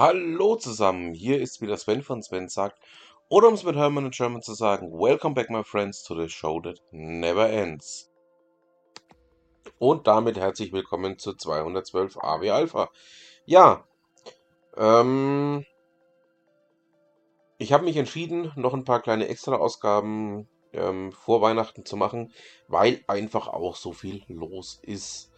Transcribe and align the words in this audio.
Hallo 0.00 0.56
zusammen, 0.56 1.12
hier 1.12 1.42
ist 1.42 1.60
wieder 1.60 1.76
Sven 1.76 2.02
von 2.02 2.22
Sven 2.22 2.48
sagt, 2.48 2.78
oder 3.28 3.48
um 3.48 3.52
es 3.52 3.64
mit 3.64 3.76
Hermann 3.76 4.06
in 4.06 4.10
German 4.12 4.40
zu 4.40 4.54
sagen, 4.54 4.90
Welcome 4.94 5.34
back 5.34 5.50
my 5.50 5.62
friends 5.62 6.02
to 6.04 6.18
the 6.18 6.26
show 6.26 6.58
that 6.58 6.80
never 6.90 7.50
ends. 7.50 8.10
Und 9.78 10.06
damit 10.06 10.38
herzlich 10.38 10.72
willkommen 10.72 11.18
zu 11.18 11.34
212 11.34 12.16
AW 12.16 12.50
Alpha. 12.50 12.88
Ja, 13.44 13.84
ähm, 14.78 15.66
ich 17.58 17.74
habe 17.74 17.84
mich 17.84 17.98
entschieden, 17.98 18.52
noch 18.56 18.72
ein 18.72 18.86
paar 18.86 19.02
kleine 19.02 19.28
Extra-Ausgaben 19.28 20.48
ähm, 20.72 21.12
vor 21.12 21.42
Weihnachten 21.42 21.84
zu 21.84 21.98
machen, 21.98 22.32
weil 22.68 23.04
einfach 23.06 23.48
auch 23.48 23.76
so 23.76 23.92
viel 23.92 24.22
los 24.28 24.80
ist. 24.80 25.30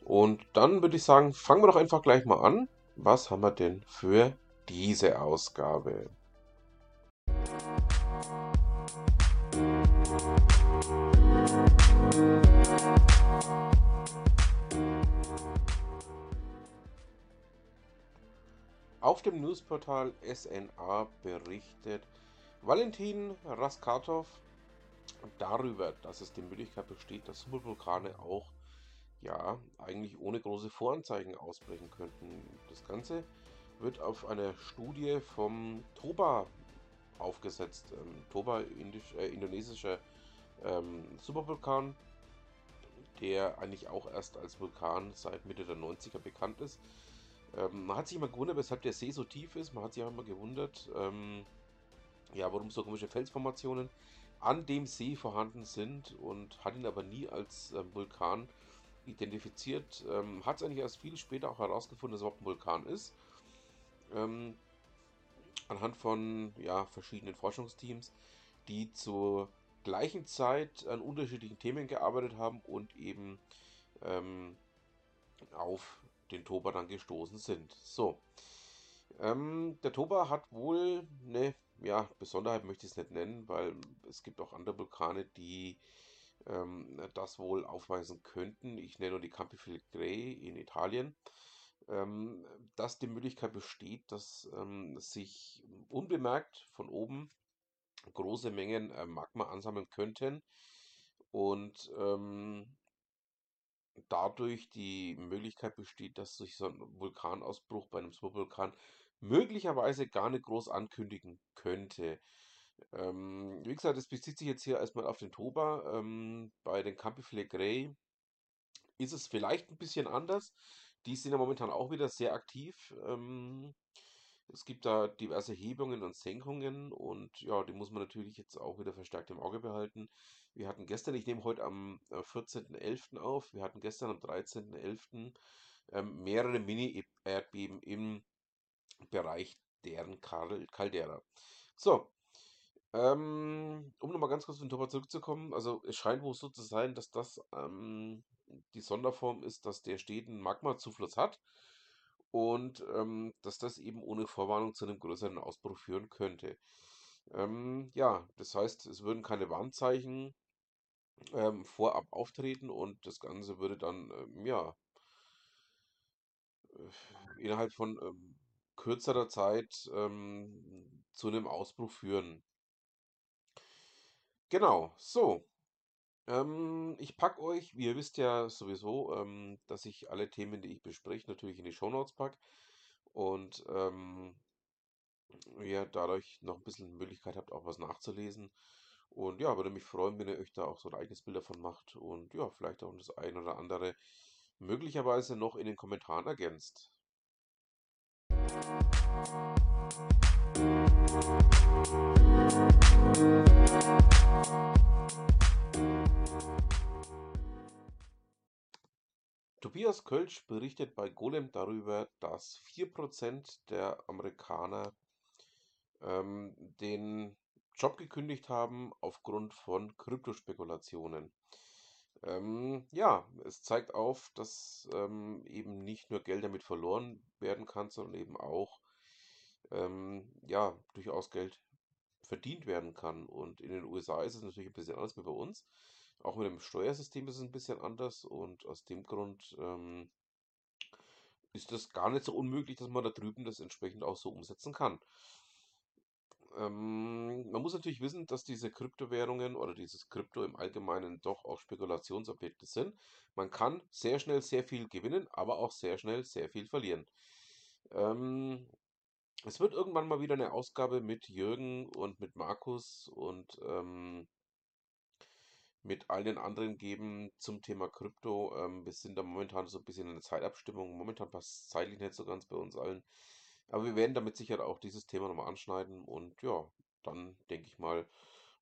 Und 0.00 0.42
dann 0.54 0.82
würde 0.82 0.96
ich 0.96 1.04
sagen, 1.04 1.32
fangen 1.32 1.62
wir 1.62 1.68
doch 1.68 1.76
einfach 1.76 2.02
gleich 2.02 2.24
mal 2.24 2.40
an 2.44 2.68
was 3.00 3.30
haben 3.30 3.42
wir 3.42 3.52
denn 3.52 3.82
für 3.86 4.32
diese 4.68 5.20
Ausgabe? 5.20 6.10
Auf 19.00 19.22
dem 19.22 19.40
Newsportal 19.40 20.12
SNA 20.22 21.06
berichtet 21.22 22.02
Valentin 22.62 23.36
Raskatov 23.44 24.26
darüber, 25.38 25.92
dass 26.02 26.20
es 26.20 26.32
die 26.32 26.42
Möglichkeit 26.42 26.88
besteht, 26.88 27.28
dass 27.28 27.42
Supervulkane 27.42 28.18
auch 28.18 28.44
ja, 29.22 29.58
eigentlich 29.78 30.18
ohne 30.20 30.40
große 30.40 30.70
Voranzeigen 30.70 31.34
ausbrechen 31.36 31.90
könnten. 31.90 32.42
Das 32.68 32.84
Ganze 32.84 33.24
wird 33.80 34.00
auf 34.00 34.26
einer 34.26 34.54
Studie 34.54 35.20
vom 35.34 35.84
TOBA 35.94 36.46
aufgesetzt. 37.18 37.92
Ähm, 37.92 38.24
TOBA, 38.30 38.60
indisch, 38.60 39.14
äh, 39.14 39.28
indonesischer 39.28 39.98
ähm, 40.64 41.04
Supervulkan, 41.20 41.94
der 43.20 43.58
eigentlich 43.58 43.88
auch 43.88 44.10
erst 44.10 44.36
als 44.36 44.60
Vulkan 44.60 45.12
seit 45.14 45.44
Mitte 45.46 45.64
der 45.64 45.76
90er 45.76 46.18
bekannt 46.18 46.60
ist. 46.60 46.78
Ähm, 47.56 47.86
man 47.86 47.96
hat 47.96 48.08
sich 48.08 48.16
immer 48.16 48.28
gewundert, 48.28 48.56
weshalb 48.56 48.82
der 48.82 48.92
See 48.92 49.10
so 49.10 49.24
tief 49.24 49.56
ist. 49.56 49.74
Man 49.74 49.84
hat 49.84 49.94
sich 49.94 50.02
auch 50.02 50.08
immer 50.08 50.24
gewundert, 50.24 50.88
ähm, 50.96 51.44
ja, 52.34 52.52
warum 52.52 52.70
so 52.70 52.84
komische 52.84 53.08
Felsformationen 53.08 53.88
an 54.40 54.66
dem 54.66 54.86
See 54.86 55.16
vorhanden 55.16 55.64
sind 55.64 56.14
und 56.20 56.64
hat 56.64 56.76
ihn 56.76 56.86
aber 56.86 57.02
nie 57.02 57.28
als 57.28 57.72
äh, 57.72 57.82
Vulkan 57.94 58.48
identifiziert. 59.08 60.04
Ähm, 60.10 60.44
Hat 60.44 60.56
es 60.56 60.62
eigentlich 60.62 60.78
erst 60.78 61.00
viel 61.00 61.16
später 61.16 61.50
auch 61.50 61.58
herausgefunden, 61.58 62.12
dass 62.12 62.20
es 62.20 62.22
überhaupt 62.22 62.42
ein 62.42 62.46
Vulkan 62.46 62.86
ist. 62.86 63.14
Ähm, 64.14 64.54
anhand 65.68 65.96
von 65.96 66.52
ja, 66.58 66.86
verschiedenen 66.86 67.34
Forschungsteams, 67.34 68.12
die 68.68 68.92
zur 68.92 69.48
gleichen 69.84 70.26
Zeit 70.26 70.86
an 70.86 71.00
unterschiedlichen 71.00 71.58
Themen 71.58 71.86
gearbeitet 71.86 72.36
haben 72.36 72.60
und 72.60 72.94
eben 72.96 73.38
ähm, 74.02 74.56
auf 75.52 76.02
den 76.30 76.44
Toba 76.44 76.72
dann 76.72 76.88
gestoßen 76.88 77.38
sind. 77.38 77.72
So. 77.82 78.18
Ähm, 79.20 79.78
der 79.82 79.92
Toba 79.92 80.28
hat 80.28 80.44
wohl 80.52 81.06
eine 81.26 81.54
ja, 81.80 82.08
Besonderheit, 82.18 82.64
möchte 82.64 82.86
ich 82.86 82.92
es 82.92 82.96
nicht 82.96 83.10
nennen, 83.10 83.48
weil 83.48 83.74
es 84.08 84.22
gibt 84.22 84.40
auch 84.40 84.52
andere 84.52 84.76
Vulkane, 84.76 85.24
die 85.36 85.76
ähm, 86.48 87.00
das 87.14 87.38
wohl 87.38 87.64
aufweisen 87.64 88.22
könnten. 88.22 88.78
Ich 88.78 88.98
nenne 88.98 89.12
nur 89.12 89.20
die 89.20 89.30
Campi 89.30 89.56
Flegrei 89.56 90.36
in 90.40 90.56
Italien, 90.56 91.14
ähm, 91.88 92.44
dass 92.76 92.98
die 92.98 93.06
Möglichkeit 93.06 93.52
besteht, 93.52 94.10
dass 94.10 94.48
ähm, 94.54 94.98
sich 95.00 95.62
unbemerkt 95.88 96.66
von 96.72 96.88
oben 96.88 97.30
große 98.14 98.50
Mengen 98.50 98.90
äh, 98.92 99.06
Magma 99.06 99.44
ansammeln 99.44 99.88
könnten 99.88 100.42
und 101.30 101.90
ähm, 101.98 102.76
dadurch 104.08 104.70
die 104.70 105.16
Möglichkeit 105.16 105.76
besteht, 105.76 106.18
dass 106.18 106.36
sich 106.36 106.56
so 106.56 106.66
ein 106.66 106.78
Vulkanausbruch 106.98 107.88
bei 107.88 107.98
einem 107.98 108.12
Supervulkan 108.12 108.72
möglicherweise 109.20 110.06
gar 110.08 110.30
nicht 110.30 110.44
groß 110.44 110.68
ankündigen 110.68 111.40
könnte. 111.54 112.20
Ähm, 112.92 113.60
wie 113.64 113.74
gesagt, 113.74 113.98
es 113.98 114.06
bezieht 114.06 114.38
sich 114.38 114.48
jetzt 114.48 114.62
hier 114.62 114.78
erstmal 114.78 115.06
auf 115.06 115.18
den 115.18 115.30
Toba. 115.30 115.98
Ähm, 115.98 116.52
bei 116.64 116.82
den 116.82 116.96
Campi 116.96 117.22
Flegrei 117.22 117.94
ist 118.98 119.12
es 119.12 119.26
vielleicht 119.26 119.70
ein 119.70 119.76
bisschen 119.76 120.06
anders. 120.06 120.52
Die 121.06 121.16
sind 121.16 121.32
ja 121.32 121.38
momentan 121.38 121.70
auch 121.70 121.90
wieder 121.90 122.08
sehr 122.08 122.32
aktiv. 122.34 122.94
Ähm, 123.06 123.74
es 124.48 124.64
gibt 124.64 124.86
da 124.86 125.08
diverse 125.08 125.52
Hebungen 125.52 126.02
und 126.02 126.16
Senkungen 126.16 126.90
und 126.92 127.40
ja, 127.42 127.62
die 127.64 127.74
muss 127.74 127.90
man 127.90 128.02
natürlich 128.02 128.38
jetzt 128.38 128.56
auch 128.56 128.78
wieder 128.78 128.94
verstärkt 128.94 129.30
im 129.30 129.40
Auge 129.40 129.60
behalten. 129.60 130.08
Wir 130.54 130.68
hatten 130.68 130.86
gestern, 130.86 131.14
ich 131.14 131.26
nehme 131.26 131.44
heute 131.44 131.64
am 131.64 132.00
14.11. 132.10 133.16
Äh, 133.16 133.18
auf, 133.18 133.52
wir 133.52 133.62
hatten 133.62 133.80
gestern 133.80 134.10
am 134.10 134.18
13.11. 134.18 135.34
Ähm, 135.92 136.22
mehrere 136.22 136.58
Mini-Erdbeben 136.58 137.80
im 137.82 138.22
Bereich 139.10 139.58
deren 139.84 140.20
Caldera. 140.20 141.22
So, 141.76 142.10
ähm, 142.92 143.92
um 143.98 144.12
nochmal 144.12 144.30
ganz 144.30 144.46
kurz 144.46 144.58
auf 144.58 144.62
den 144.62 144.70
Topper 144.70 144.88
zurückzukommen, 144.88 145.52
also 145.54 145.82
es 145.86 145.96
scheint 145.96 146.22
wohl 146.22 146.34
so 146.34 146.48
zu 146.48 146.62
sein, 146.62 146.94
dass 146.94 147.10
das 147.10 147.40
ähm, 147.52 148.24
die 148.74 148.80
Sonderform 148.80 149.42
ist, 149.42 149.66
dass 149.66 149.82
der 149.82 149.98
steten 149.98 150.40
Magmazufluss 150.40 151.16
hat 151.16 151.40
und 152.30 152.84
ähm, 152.94 153.34
dass 153.42 153.58
das 153.58 153.78
eben 153.78 154.02
ohne 154.02 154.26
Vorwarnung 154.26 154.74
zu 154.74 154.86
einem 154.86 155.00
größeren 155.00 155.38
Ausbruch 155.38 155.78
führen 155.78 156.08
könnte. 156.10 156.58
Ähm, 157.32 157.90
ja, 157.94 158.26
das 158.36 158.54
heißt, 158.54 158.86
es 158.86 159.02
würden 159.02 159.22
keine 159.22 159.50
Warnzeichen 159.50 160.34
ähm, 161.32 161.64
vorab 161.64 162.06
auftreten 162.10 162.70
und 162.70 163.06
das 163.06 163.20
Ganze 163.20 163.58
würde 163.58 163.76
dann, 163.76 164.10
ähm, 164.10 164.46
ja, 164.46 164.74
äh, 166.70 167.42
innerhalb 167.42 167.72
von 167.72 167.98
ähm, 168.02 168.36
kürzerer 168.76 169.28
Zeit 169.28 169.90
ähm, 169.94 171.04
zu 171.12 171.28
einem 171.28 171.46
Ausbruch 171.46 171.90
führen. 171.90 172.42
Genau, 174.50 174.92
so. 174.98 175.46
Ähm, 176.28 176.96
ich 177.00 177.16
packe 177.16 177.40
euch, 177.42 177.76
wie 177.76 177.86
ihr 177.86 177.96
wisst 177.96 178.18
ja 178.18 178.48
sowieso, 178.50 179.14
ähm, 179.16 179.58
dass 179.68 179.84
ich 179.86 180.10
alle 180.10 180.30
Themen, 180.30 180.60
die 180.62 180.72
ich 180.72 180.82
bespreche, 180.82 181.30
natürlich 181.30 181.58
in 181.58 181.64
die 181.66 181.72
Shownotes 181.72 182.14
packe. 182.14 182.38
Und 183.12 183.64
ähm, 183.68 184.34
ihr 185.62 185.84
dadurch 185.86 186.40
noch 186.42 186.56
ein 186.56 186.64
bisschen 186.64 186.96
Möglichkeit 186.96 187.36
habt, 187.36 187.52
auch 187.52 187.64
was 187.64 187.78
nachzulesen. 187.78 188.50
Und 189.10 189.40
ja, 189.40 189.56
würde 189.56 189.70
mich 189.70 189.84
freuen, 189.84 190.18
wenn 190.18 190.28
ihr 190.28 190.38
euch 190.38 190.52
da 190.52 190.64
auch 190.64 190.78
so 190.78 190.88
ein 190.90 190.94
eigenes 190.94 191.22
Bild 191.22 191.36
davon 191.36 191.60
macht 191.60 191.96
und 191.96 192.32
ja, 192.34 192.48
vielleicht 192.50 192.82
auch 192.82 192.94
das 192.96 193.10
ein 193.18 193.36
oder 193.36 193.58
andere 193.58 193.94
möglicherweise 194.58 195.36
noch 195.36 195.56
in 195.56 195.66
den 195.66 195.76
Kommentaren 195.76 196.26
ergänzt. 196.26 196.90
Tobias 209.60 210.04
Kölsch 210.04 210.46
berichtet 210.46 210.94
bei 210.94 211.08
Golem 211.08 211.50
darüber, 211.52 212.08
dass 212.20 212.62
4% 212.66 213.58
der 213.68 213.98
Amerikaner 214.06 214.92
ähm, 216.02 216.54
den 216.80 217.36
Job 217.74 217.96
gekündigt 217.96 218.48
haben 218.48 218.92
aufgrund 219.00 219.54
von 219.54 219.96
Kryptospekulationen. 219.96 221.30
Ähm, 222.24 222.86
ja, 222.90 223.26
es 223.44 223.62
zeigt 223.62 223.94
auf, 223.94 224.30
dass 224.34 224.88
ähm, 224.92 225.44
eben 225.46 225.84
nicht 225.84 226.10
nur 226.10 226.20
Geld 226.20 226.44
damit 226.44 226.62
verloren 226.62 227.22
werden 227.40 227.66
kann, 227.66 227.90
sondern 227.90 228.14
eben 228.14 228.36
auch 228.36 228.80
ähm, 229.70 230.28
ja, 230.46 230.76
durchaus 230.94 231.30
Geld 231.30 231.60
verdient 232.22 232.66
werden 232.66 232.94
kann. 232.94 233.26
Und 233.26 233.60
in 233.60 233.70
den 233.70 233.84
USA 233.84 234.22
ist 234.22 234.34
es 234.34 234.42
natürlich 234.42 234.70
ein 234.70 234.74
bisschen 234.74 234.96
anders 234.96 235.16
wie 235.16 235.22
bei 235.22 235.30
uns. 235.30 235.64
Auch 236.22 236.36
mit 236.36 236.46
dem 236.46 236.60
Steuersystem 236.60 237.28
ist 237.28 237.36
es 237.36 237.42
ein 237.42 237.52
bisschen 237.52 237.80
anders 237.80 238.24
und 238.24 238.66
aus 238.66 238.84
dem 238.84 239.04
Grund 239.04 239.56
ähm, 239.58 240.10
ist 241.52 241.70
es 241.72 241.90
gar 241.90 242.10
nicht 242.10 242.24
so 242.24 242.34
unmöglich, 242.34 242.76
dass 242.76 242.88
man 242.88 243.04
da 243.04 243.10
drüben 243.10 243.44
das 243.44 243.60
entsprechend 243.60 244.02
auch 244.02 244.16
so 244.16 244.30
umsetzen 244.30 244.72
kann. 244.72 244.98
Ähm, 246.58 247.50
man 247.50 247.62
muss 247.62 247.74
natürlich 247.74 248.00
wissen, 248.00 248.26
dass 248.26 248.44
diese 248.44 248.70
Kryptowährungen 248.70 249.56
oder 249.56 249.74
dieses 249.74 250.08
Krypto 250.08 250.42
im 250.44 250.56
Allgemeinen 250.56 251.20
doch 251.22 251.44
auch 251.44 251.60
Spekulationsobjekte 251.60 252.66
sind. 252.66 252.94
Man 253.34 253.50
kann 253.50 253.80
sehr 253.90 254.18
schnell 254.18 254.42
sehr 254.42 254.64
viel 254.64 254.88
gewinnen, 254.88 255.28
aber 255.30 255.58
auch 255.58 255.70
sehr 255.70 255.98
schnell 255.98 256.24
sehr 256.24 256.50
viel 256.50 256.66
verlieren. 256.66 257.06
Ähm, 257.92 258.66
es 259.44 259.60
wird 259.60 259.72
irgendwann 259.72 260.08
mal 260.08 260.20
wieder 260.20 260.34
eine 260.34 260.52
Ausgabe 260.52 261.00
mit 261.00 261.28
Jürgen 261.28 261.88
und 261.96 262.18
mit 262.20 262.34
Markus 262.34 263.08
und 263.14 263.58
ähm, 263.64 264.26
mit 265.82 266.04
all 266.10 266.24
den 266.24 266.38
anderen 266.38 266.76
geben 266.76 267.30
zum 267.38 267.62
Thema 267.62 267.88
Krypto. 267.88 268.52
Ähm, 268.56 268.84
wir 268.84 268.92
sind 268.92 269.16
da 269.16 269.22
momentan 269.22 269.68
so 269.68 269.78
ein 269.78 269.84
bisschen 269.84 270.08
in 270.08 270.14
der 270.14 270.22
Zeitabstimmung. 270.22 270.96
Momentan 270.96 271.30
passt 271.30 271.70
zeitlich 271.70 272.00
nicht 272.00 272.14
so 272.14 272.24
ganz 272.24 272.46
bei 272.46 272.56
uns 272.56 272.76
allen. 272.76 273.04
Aber 273.70 273.84
wir 273.84 273.96
werden 273.96 274.14
damit 274.14 274.36
sicher 274.36 274.64
auch 274.64 274.78
dieses 274.78 275.06
Thema 275.06 275.28
nochmal 275.28 275.48
anschneiden 275.48 276.04
und 276.04 276.40
ja, 276.42 276.64
dann 277.02 277.36
denke 277.50 277.66
ich 277.66 277.78
mal, 277.78 278.06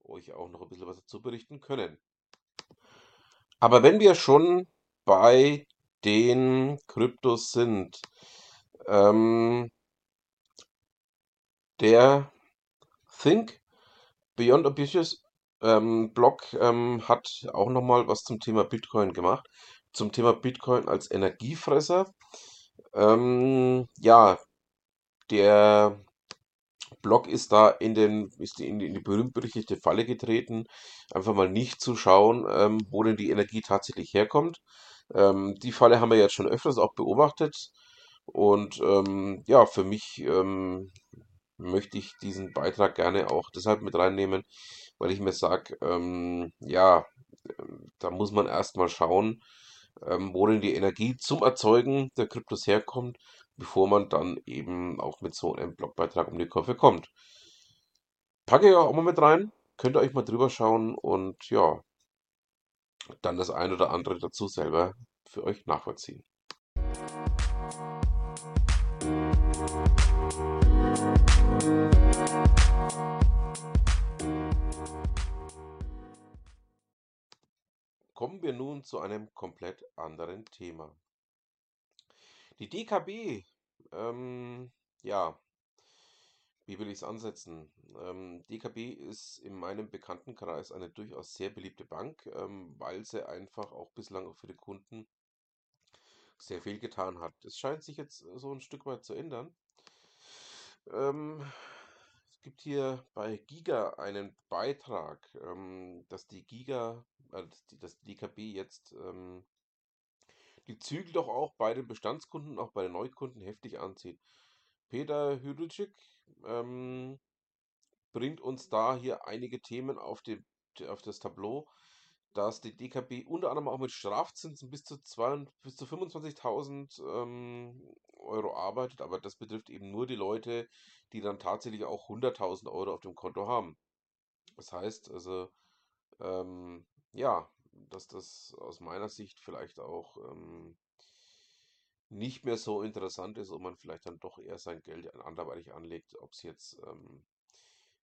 euch 0.05 0.32
auch 0.32 0.49
noch 0.49 0.62
ein 0.62 0.69
bisschen 0.69 0.87
was 0.87 0.99
dazu 0.99 1.20
berichten 1.20 1.61
können. 1.61 1.99
Aber 3.58 3.82
wenn 3.82 4.00
wir 4.00 4.14
schon 4.14 4.67
bei 5.05 5.67
den 6.05 6.79
Kryptos 6.87 7.50
sind, 7.53 8.00
ähm, 8.87 9.70
der 11.81 12.32
Think 13.20 13.61
Beyond 14.37 14.67
Ambitious 14.67 15.23
ähm, 15.62 16.12
Blog 16.12 16.52
ähm, 16.61 17.06
hat 17.09 17.47
auch 17.52 17.70
nochmal 17.70 18.06
was 18.09 18.23
zum 18.23 18.41
Thema 18.41 18.64
Bitcoin 18.64 19.12
gemacht, 19.12 19.47
zum 19.93 20.12
Thema 20.12 20.35
Bitcoin 20.35 20.88
als 20.88 21.11
Energiefresser. 21.11 22.12
Ähm, 22.94 23.87
ja, 23.99 24.38
der 25.31 26.00
Blog 27.02 27.28
ist 27.28 27.52
da 27.52 27.70
in 27.70 27.94
den, 27.94 28.31
ist 28.38 28.61
in 28.61 28.78
die, 28.78 28.87
in 28.87 28.94
die 28.94 29.00
berühmt-berüchtigte 29.00 29.76
Falle 29.76 30.05
getreten, 30.05 30.64
einfach 31.12 31.34
mal 31.34 31.49
nicht 31.49 31.81
zu 31.81 31.96
schauen, 31.96 32.46
ähm, 32.50 32.81
wo 32.90 33.02
denn 33.02 33.17
die 33.17 33.31
Energie 33.31 33.61
tatsächlich 33.61 34.12
herkommt. 34.14 34.58
Ähm, 35.14 35.55
die 35.62 35.73
Falle 35.73 36.00
haben 36.00 36.11
wir 36.11 36.19
jetzt 36.19 36.34
schon 36.34 36.49
öfters 36.49 36.78
auch 36.78 36.94
beobachtet. 36.94 37.70
Und 38.26 38.81
ähm, 38.81 39.43
ja, 39.46 39.67
für 39.67 39.84
mich 39.84 40.19
ähm, 40.26 40.93
möchte 41.58 41.99
ich 41.99 42.12
diesen 42.23 42.52
Beitrag 42.52 42.96
gerne 42.96 43.31
auch 43.31 43.50
deshalb 43.55 43.82
mit 43.82 43.94
reinnehmen, 43.94 44.43
weil 44.99 45.11
ich 45.12 45.20
mir 45.20 45.32
sage, 45.32 45.76
ähm, 45.82 46.52
ja, 46.61 47.05
da 47.99 48.11
muss 48.11 48.32
man 48.32 48.46
erstmal 48.46 48.88
schauen, 48.88 49.40
ähm, 50.06 50.34
wo 50.34 50.46
denn 50.46 50.61
die 50.61 50.75
Energie 50.75 51.17
zum 51.17 51.43
Erzeugen 51.43 52.11
der 52.17 52.26
Kryptos 52.26 52.67
herkommt, 52.67 53.17
bevor 53.56 53.88
man 53.88 54.08
dann 54.08 54.41
eben 54.47 55.00
auch 55.00 55.20
mit 55.20 55.35
so 55.35 55.55
einem 55.55 55.75
Blogbeitrag 55.75 56.29
um 56.29 56.38
die 56.38 56.49
Kurve 56.49 56.75
kommt. 56.75 57.11
Packe 58.47 58.69
ich 58.69 58.75
auch 58.76 58.93
mal 58.93 59.03
mit 59.03 59.19
rein, 59.19 59.53
könnt 59.76 59.97
ihr 59.97 60.00
euch 60.00 60.12
mal 60.12 60.23
drüber 60.23 60.50
schauen 60.50 60.94
und 60.94 61.50
ja, 61.50 61.82
dann 63.23 63.37
das 63.37 63.50
ein 63.50 63.73
oder 63.73 63.91
andere 63.91 64.19
dazu 64.19 64.49
selber 64.49 64.94
für 65.29 65.44
euch 65.44 65.67
nachvollziehen. 65.67 66.25
Kommen 78.14 78.41
wir 78.41 78.55
nun 78.55 78.82
zu 78.82 78.99
einem 78.99 79.32
komplett 79.35 79.85
anderen 79.94 80.47
Thema. 80.47 80.94
Die 82.58 82.70
DKB, 82.70 83.44
ähm, 83.93 84.73
ja, 85.03 85.38
wie 86.64 86.79
will 86.79 86.88
ich 86.88 86.94
es 86.94 87.03
ansetzen? 87.03 87.70
Ähm, 88.00 88.44
DKB 88.49 88.93
ist 88.93 89.38
in 89.38 89.55
meinem 89.55 89.91
Bekanntenkreis 89.91 90.73
eine 90.73 90.88
durchaus 90.88 91.35
sehr 91.35 91.50
beliebte 91.50 91.85
Bank, 91.85 92.26
ähm, 92.35 92.75
weil 92.79 93.05
sie 93.05 93.29
einfach 93.29 93.73
auch 93.73 93.91
bislang 93.91 94.26
auch 94.26 94.37
für 94.37 94.47
die 94.47 94.55
Kunden 94.55 95.06
sehr 96.38 96.62
viel 96.62 96.79
getan 96.79 97.20
hat. 97.20 97.44
Es 97.44 97.58
scheint 97.58 97.82
sich 97.82 97.99
jetzt 97.99 98.25
so 98.35 98.53
ein 98.55 98.62
Stück 98.62 98.87
weit 98.87 99.05
zu 99.05 99.12
ändern. 99.12 99.55
Ähm, 100.93 101.44
es 102.31 102.41
gibt 102.43 102.62
hier 102.62 103.05
bei 103.12 103.37
Giga 103.37 103.91
einen 103.91 104.35
Beitrag, 104.49 105.29
ähm, 105.43 106.06
dass 106.09 106.26
die 106.26 106.43
Giga, 106.43 107.05
äh, 107.32 107.44
dass 107.81 107.99
die, 107.99 108.14
DKB 108.14 108.38
jetzt 108.38 108.93
ähm, 108.93 109.44
die 110.67 110.79
Zügel 110.79 111.13
doch 111.13 111.29
auch 111.29 111.55
bei 111.55 111.75
den 111.75 111.87
Bestandskunden, 111.87 112.59
auch 112.59 112.73
bei 112.73 112.85
den 112.85 112.93
Neukunden 112.93 113.43
heftig 113.43 113.79
anzieht. 113.79 114.19
Peter 114.89 115.41
Hüdelczyk 115.41 115.93
ähm, 116.45 117.19
bringt 118.13 118.41
uns 118.41 118.69
da 118.69 118.97
hier 118.97 119.27
einige 119.27 119.61
Themen 119.61 119.99
auf, 119.99 120.23
die, 120.23 120.43
auf 120.89 121.03
das 121.03 121.19
Tableau, 121.19 121.69
dass 122.33 122.61
die 122.61 122.77
DKB 122.77 123.25
unter 123.27 123.51
anderem 123.51 123.69
auch 123.69 123.79
mit 123.79 123.93
Strafzinsen 123.93 124.71
bis 124.71 124.85
zu, 124.85 125.03
zu 125.03 125.23
25.000 125.23 127.23
ähm, 127.23 127.95
Euro 128.12 128.55
arbeitet, 128.55 129.01
aber 129.01 129.21
das 129.21 129.37
betrifft 129.37 129.71
eben 129.71 129.91
nur 129.91 130.07
die 130.07 130.17
Leute, 130.17 130.69
die 131.12 131.21
dann 131.21 131.39
tatsächlich 131.39 131.85
auch 131.85 132.09
100.000 132.09 132.71
Euro 132.71 132.95
auf 132.95 133.01
dem 133.01 133.15
Konto 133.15 133.47
haben. 133.47 133.79
Das 134.57 134.73
heißt 134.73 135.11
also, 135.11 135.51
ähm, 136.21 136.87
ja, 137.12 137.49
dass 137.90 138.08
das 138.08 138.55
aus 138.58 138.81
meiner 138.81 139.08
Sicht 139.08 139.40
vielleicht 139.40 139.81
auch 139.81 140.17
ähm, 140.31 140.76
nicht 142.08 142.44
mehr 142.44 142.56
so 142.56 142.82
interessant 142.82 143.38
ist 143.38 143.50
und 143.50 143.62
man 143.62 143.76
vielleicht 143.76 144.06
dann 144.06 144.20
doch 144.20 144.38
eher 144.38 144.58
sein 144.58 144.82
Geld 144.82 145.12
anderweitig 145.17 145.73
anlegt, 145.73 146.14
ob 146.19 146.32
es 146.32 146.43
jetzt 146.43 146.78
ähm, 146.87 147.25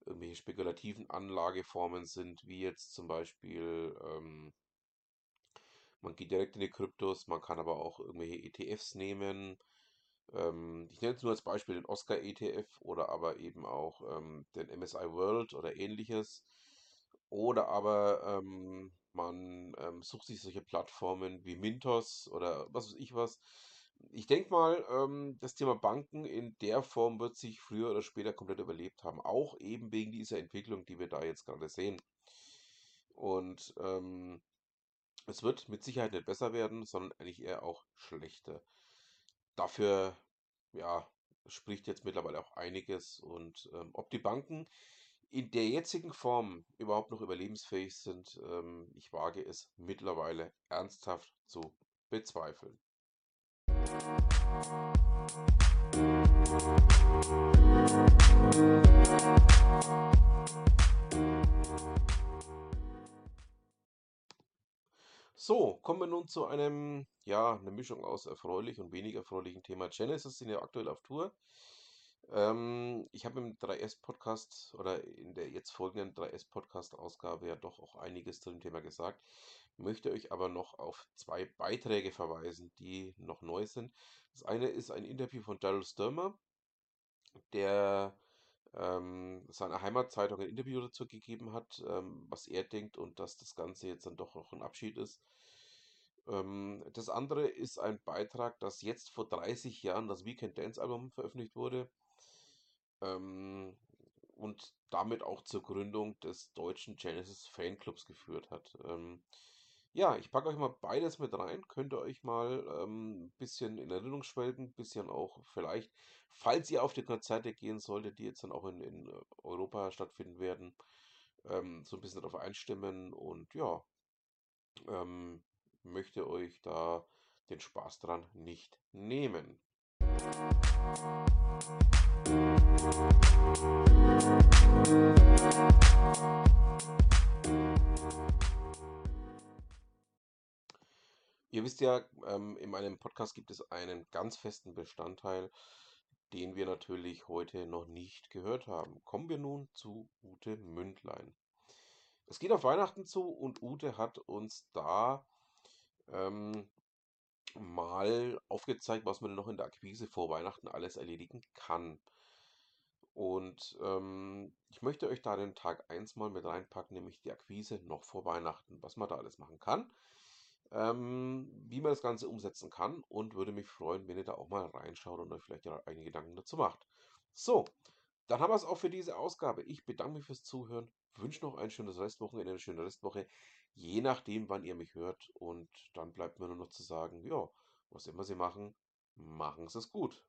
irgendwelche 0.05 0.35
spekulativen 0.35 1.09
Anlageformen 1.09 2.05
sind, 2.05 2.45
wie 2.45 2.59
jetzt 2.59 2.93
zum 2.93 3.07
Beispiel, 3.07 3.95
ähm, 4.03 4.53
man 6.01 6.15
geht 6.15 6.31
direkt 6.31 6.55
in 6.55 6.61
die 6.61 6.69
Kryptos, 6.69 7.27
man 7.27 7.41
kann 7.41 7.59
aber 7.59 7.77
auch 7.77 7.99
irgendwelche 7.99 8.43
ETFs 8.43 8.95
nehmen. 8.95 9.57
Ähm, 10.33 10.89
ich 10.91 11.01
nenne 11.01 11.13
jetzt 11.13 11.23
nur 11.23 11.31
als 11.31 11.41
Beispiel 11.41 11.75
den 11.75 11.85
Oscar 11.85 12.19
ETF 12.19 12.81
oder 12.81 13.09
aber 13.09 13.37
eben 13.37 13.65
auch 13.65 14.01
ähm, 14.17 14.45
den 14.55 14.67
MSI 14.79 15.11
World 15.11 15.53
oder 15.53 15.75
ähnliches. 15.75 16.43
Oder 17.29 17.69
aber 17.69 18.39
ähm, 18.41 18.91
man 19.13 19.73
ähm, 19.77 20.01
sucht 20.03 20.27
sich 20.27 20.41
solche 20.41 20.61
Plattformen 20.61 21.43
wie 21.45 21.55
Mintos 21.55 22.29
oder 22.31 22.67
was 22.73 22.87
weiß 22.87 22.95
ich 22.99 23.13
was. 23.13 23.39
Ich 24.11 24.27
denke 24.27 24.49
mal, 24.49 24.83
ähm, 24.89 25.37
das 25.39 25.55
Thema 25.55 25.75
Banken 25.75 26.25
in 26.25 26.57
der 26.59 26.83
Form 26.83 27.19
wird 27.19 27.37
sich 27.37 27.61
früher 27.61 27.91
oder 27.91 28.01
später 28.01 28.33
komplett 28.33 28.59
überlebt 28.59 29.03
haben. 29.03 29.21
Auch 29.21 29.57
eben 29.59 29.91
wegen 29.91 30.11
dieser 30.11 30.39
Entwicklung, 30.39 30.85
die 30.85 30.99
wir 30.99 31.07
da 31.07 31.23
jetzt 31.23 31.45
gerade 31.45 31.69
sehen. 31.69 32.01
Und 33.15 33.73
ähm, 33.79 34.41
es 35.25 35.43
wird 35.43 35.69
mit 35.69 35.83
Sicherheit 35.83 36.11
nicht 36.11 36.25
besser 36.25 36.51
werden, 36.53 36.85
sondern 36.85 37.17
eigentlich 37.19 37.41
eher 37.41 37.63
auch 37.63 37.85
schlechter. 37.95 38.61
Dafür, 39.55 40.17
ja, 40.73 41.07
spricht 41.47 41.87
jetzt 41.87 42.03
mittlerweile 42.03 42.39
auch 42.39 42.51
einiges. 42.57 43.19
Und 43.19 43.69
ähm, 43.73 43.91
ob 43.93 44.09
die 44.09 44.19
Banken 44.19 44.67
in 45.33 45.49
der 45.49 45.67
jetzigen 45.67 46.13
Form 46.13 46.63
überhaupt 46.77 47.09
noch 47.09 47.19
überlebensfähig 47.19 47.95
sind, 47.95 48.39
ähm, 48.47 48.87
ich 48.93 49.11
wage 49.11 49.43
es 49.43 49.67
mittlerweile 49.77 50.53
ernsthaft 50.69 51.33
zu 51.47 51.73
bezweifeln. 52.11 52.77
So, 65.33 65.79
kommen 65.81 65.99
wir 65.99 66.07
nun 66.07 66.27
zu 66.27 66.45
einem, 66.45 67.07
ja, 67.25 67.57
eine 67.57 67.71
Mischung 67.71 68.05
aus 68.05 68.27
erfreulich 68.27 68.79
und 68.79 68.91
weniger 68.91 69.21
erfreulichen 69.21 69.63
Thema. 69.63 69.89
Genesis 69.89 70.37
sind 70.37 70.49
ja 70.49 70.61
aktuell 70.61 70.87
auf 70.87 71.01
Tour. 71.01 71.33
Ähm, 72.31 73.07
ich 73.11 73.25
habe 73.25 73.39
im 73.39 73.57
3S-Podcast 73.57 74.73
oder 74.75 75.03
in 75.03 75.33
der 75.33 75.49
jetzt 75.49 75.71
folgenden 75.71 76.13
3S-Podcast-Ausgabe 76.15 77.47
ja 77.47 77.55
doch 77.55 77.79
auch 77.79 77.95
einiges 77.95 78.41
zu 78.41 78.51
dem 78.51 78.61
Thema 78.61 78.81
gesagt, 78.81 79.21
möchte 79.77 80.11
euch 80.11 80.31
aber 80.31 80.49
noch 80.49 80.79
auf 80.79 81.07
zwei 81.15 81.45
Beiträge 81.45 82.11
verweisen, 82.11 82.71
die 82.79 83.13
noch 83.17 83.41
neu 83.41 83.65
sind. 83.65 83.93
Das 84.31 84.43
eine 84.43 84.67
ist 84.67 84.91
ein 84.91 85.05
Interview 85.05 85.41
von 85.41 85.59
Daryl 85.59 85.83
Sturmer, 85.83 86.37
der 87.53 88.15
ähm, 88.75 89.45
seiner 89.49 89.81
Heimatzeitung 89.81 90.39
ein 90.39 90.49
Interview 90.49 90.81
dazu 90.81 91.07
gegeben 91.07 91.53
hat, 91.53 91.83
ähm, 91.87 92.25
was 92.29 92.47
er 92.47 92.63
denkt 92.63 92.97
und 92.97 93.19
dass 93.19 93.37
das 93.37 93.55
Ganze 93.55 93.87
jetzt 93.87 94.05
dann 94.05 94.17
doch 94.17 94.35
noch 94.35 94.51
ein 94.53 94.61
Abschied 94.61 94.97
ist. 94.97 95.21
Ähm, 96.27 96.83
das 96.93 97.09
andere 97.09 97.47
ist 97.47 97.79
ein 97.79 98.01
Beitrag, 98.03 98.59
das 98.59 98.81
jetzt 98.81 99.11
vor 99.11 99.27
30 99.27 99.83
Jahren 99.83 100.07
das 100.07 100.25
Weekend 100.25 100.57
Dance 100.57 100.81
Album 100.81 101.11
veröffentlicht 101.11 101.55
wurde 101.55 101.89
ähm, 103.01 103.75
und 104.35 104.73
damit 104.89 105.23
auch 105.23 105.41
zur 105.41 105.61
Gründung 105.61 106.19
des 106.21 106.53
deutschen 106.53 106.95
Genesis 106.95 107.47
Fanclubs 107.47 108.05
geführt 108.05 108.49
hat. 108.51 108.77
Ähm, 108.85 109.21
ja, 109.93 110.15
ich 110.17 110.31
packe 110.31 110.49
euch 110.49 110.57
mal 110.57 110.75
beides 110.81 111.19
mit 111.19 111.37
rein. 111.37 111.67
Könnt 111.67 111.93
ihr 111.93 111.99
euch 111.99 112.23
mal 112.23 112.67
ein 112.85 113.31
bisschen 113.37 113.77
in 113.77 113.91
Erinnerung 113.91 114.23
schwelgen, 114.23 114.65
ein 114.65 114.73
bisschen 114.73 115.07
auch 115.09 115.43
vielleicht, 115.53 115.91
falls 116.31 116.71
ihr 116.71 116.83
auf 116.83 116.93
die 116.93 117.03
Konzerte 117.03 117.53
gehen 117.53 117.79
solltet, 117.79 118.17
die 118.17 118.25
jetzt 118.25 118.43
dann 118.43 118.51
auch 118.51 118.65
in, 118.65 118.81
in 118.81 119.07
Europa 119.43 119.91
stattfinden 119.91 120.39
werden, 120.39 120.75
so 121.43 121.97
ein 121.97 121.99
bisschen 121.99 122.21
darauf 122.21 122.35
einstimmen 122.35 123.13
und 123.13 123.53
ja, 123.53 123.83
ähm, 124.87 125.43
möchte 125.83 126.27
euch 126.29 126.61
da 126.61 127.05
den 127.49 127.59
Spaß 127.59 127.99
dran 127.99 128.25
nicht 128.33 128.79
nehmen. 128.91 129.59
Ihr 141.51 141.63
wisst 141.63 141.81
ja, 141.81 142.03
ähm, 142.25 142.57
in 142.57 142.71
meinem 142.71 142.97
Podcast 142.97 143.35
gibt 143.35 143.51
es 143.51 143.71
einen 143.71 144.09
ganz 144.09 144.37
festen 144.37 144.73
Bestandteil, 144.73 145.51
den 146.33 146.55
wir 146.55 146.65
natürlich 146.65 147.27
heute 147.27 147.67
noch 147.67 147.85
nicht 147.85 148.31
gehört 148.31 148.65
haben. 148.67 149.03
Kommen 149.05 149.29
wir 149.29 149.37
nun 149.37 149.69
zu 149.73 150.09
Ute 150.23 150.57
Mündlein. 150.57 151.35
Es 152.25 152.39
geht 152.39 152.51
auf 152.51 152.63
Weihnachten 152.63 153.05
zu 153.05 153.29
und 153.29 153.61
Ute 153.61 153.97
hat 153.97 154.17
uns 154.17 154.67
da 154.73 155.23
ähm, 156.07 156.67
mal 157.55 158.39
aufgezeigt, 158.49 159.05
was 159.05 159.21
man 159.21 159.35
noch 159.35 159.47
in 159.47 159.57
der 159.57 159.67
Akquise 159.67 160.07
vor 160.07 160.29
Weihnachten 160.29 160.67
alles 160.67 160.97
erledigen 160.97 161.43
kann. 161.53 161.99
Und 163.13 163.77
ähm, 163.81 164.53
ich 164.69 164.81
möchte 164.81 165.07
euch 165.07 165.21
da 165.21 165.35
den 165.35 165.53
Tag 165.53 165.89
1 165.89 166.15
mal 166.15 166.31
mit 166.31 166.45
reinpacken, 166.45 166.95
nämlich 166.95 167.19
die 167.21 167.31
Akquise 167.31 167.79
noch 167.85 168.03
vor 168.03 168.25
Weihnachten, 168.25 168.81
was 168.81 168.97
man 168.97 169.07
da 169.07 169.15
alles 169.15 169.37
machen 169.37 169.59
kann, 169.59 169.91
ähm, 170.71 171.51
wie 171.67 171.79
man 171.79 171.91
das 171.91 172.01
Ganze 172.01 172.27
umsetzen 172.27 172.71
kann 172.71 173.03
und 173.09 173.35
würde 173.35 173.51
mich 173.51 173.69
freuen, 173.69 174.07
wenn 174.07 174.17
ihr 174.17 174.23
da 174.23 174.33
auch 174.33 174.49
mal 174.49 174.65
reinschaut 174.65 175.19
und 175.19 175.31
euch 175.31 175.43
vielleicht 175.43 175.67
einige 175.67 176.05
Gedanken 176.05 176.35
dazu 176.35 176.57
macht. 176.57 176.87
So, 177.33 177.65
dann 178.27 178.39
haben 178.39 178.51
wir 178.51 178.55
es 178.55 178.65
auch 178.65 178.77
für 178.77 178.89
diese 178.89 179.17
Ausgabe. 179.17 179.61
Ich 179.63 179.85
bedanke 179.85 180.15
mich 180.15 180.25
fürs 180.25 180.43
Zuhören, 180.43 180.91
wünsche 181.15 181.45
noch 181.45 181.55
ein 181.55 181.69
schönes 181.69 181.99
Restwochenende, 181.99 182.51
eine 182.51 182.59
schöne 182.59 182.83
Restwoche, 182.83 183.27
je 183.75 184.01
nachdem, 184.01 184.49
wann 184.49 184.63
ihr 184.63 184.75
mich 184.75 184.95
hört. 184.95 185.29
Und 185.35 185.69
dann 185.93 186.13
bleibt 186.13 186.39
mir 186.39 186.47
nur 186.47 186.57
noch 186.57 186.69
zu 186.69 186.83
sagen, 186.83 187.23
ja, 187.23 187.49
was 187.89 188.07
immer 188.07 188.23
Sie 188.23 188.35
machen, 188.35 188.73
machen 189.15 189.67
Sie 189.67 189.79
es 189.79 189.91
gut. 189.91 190.23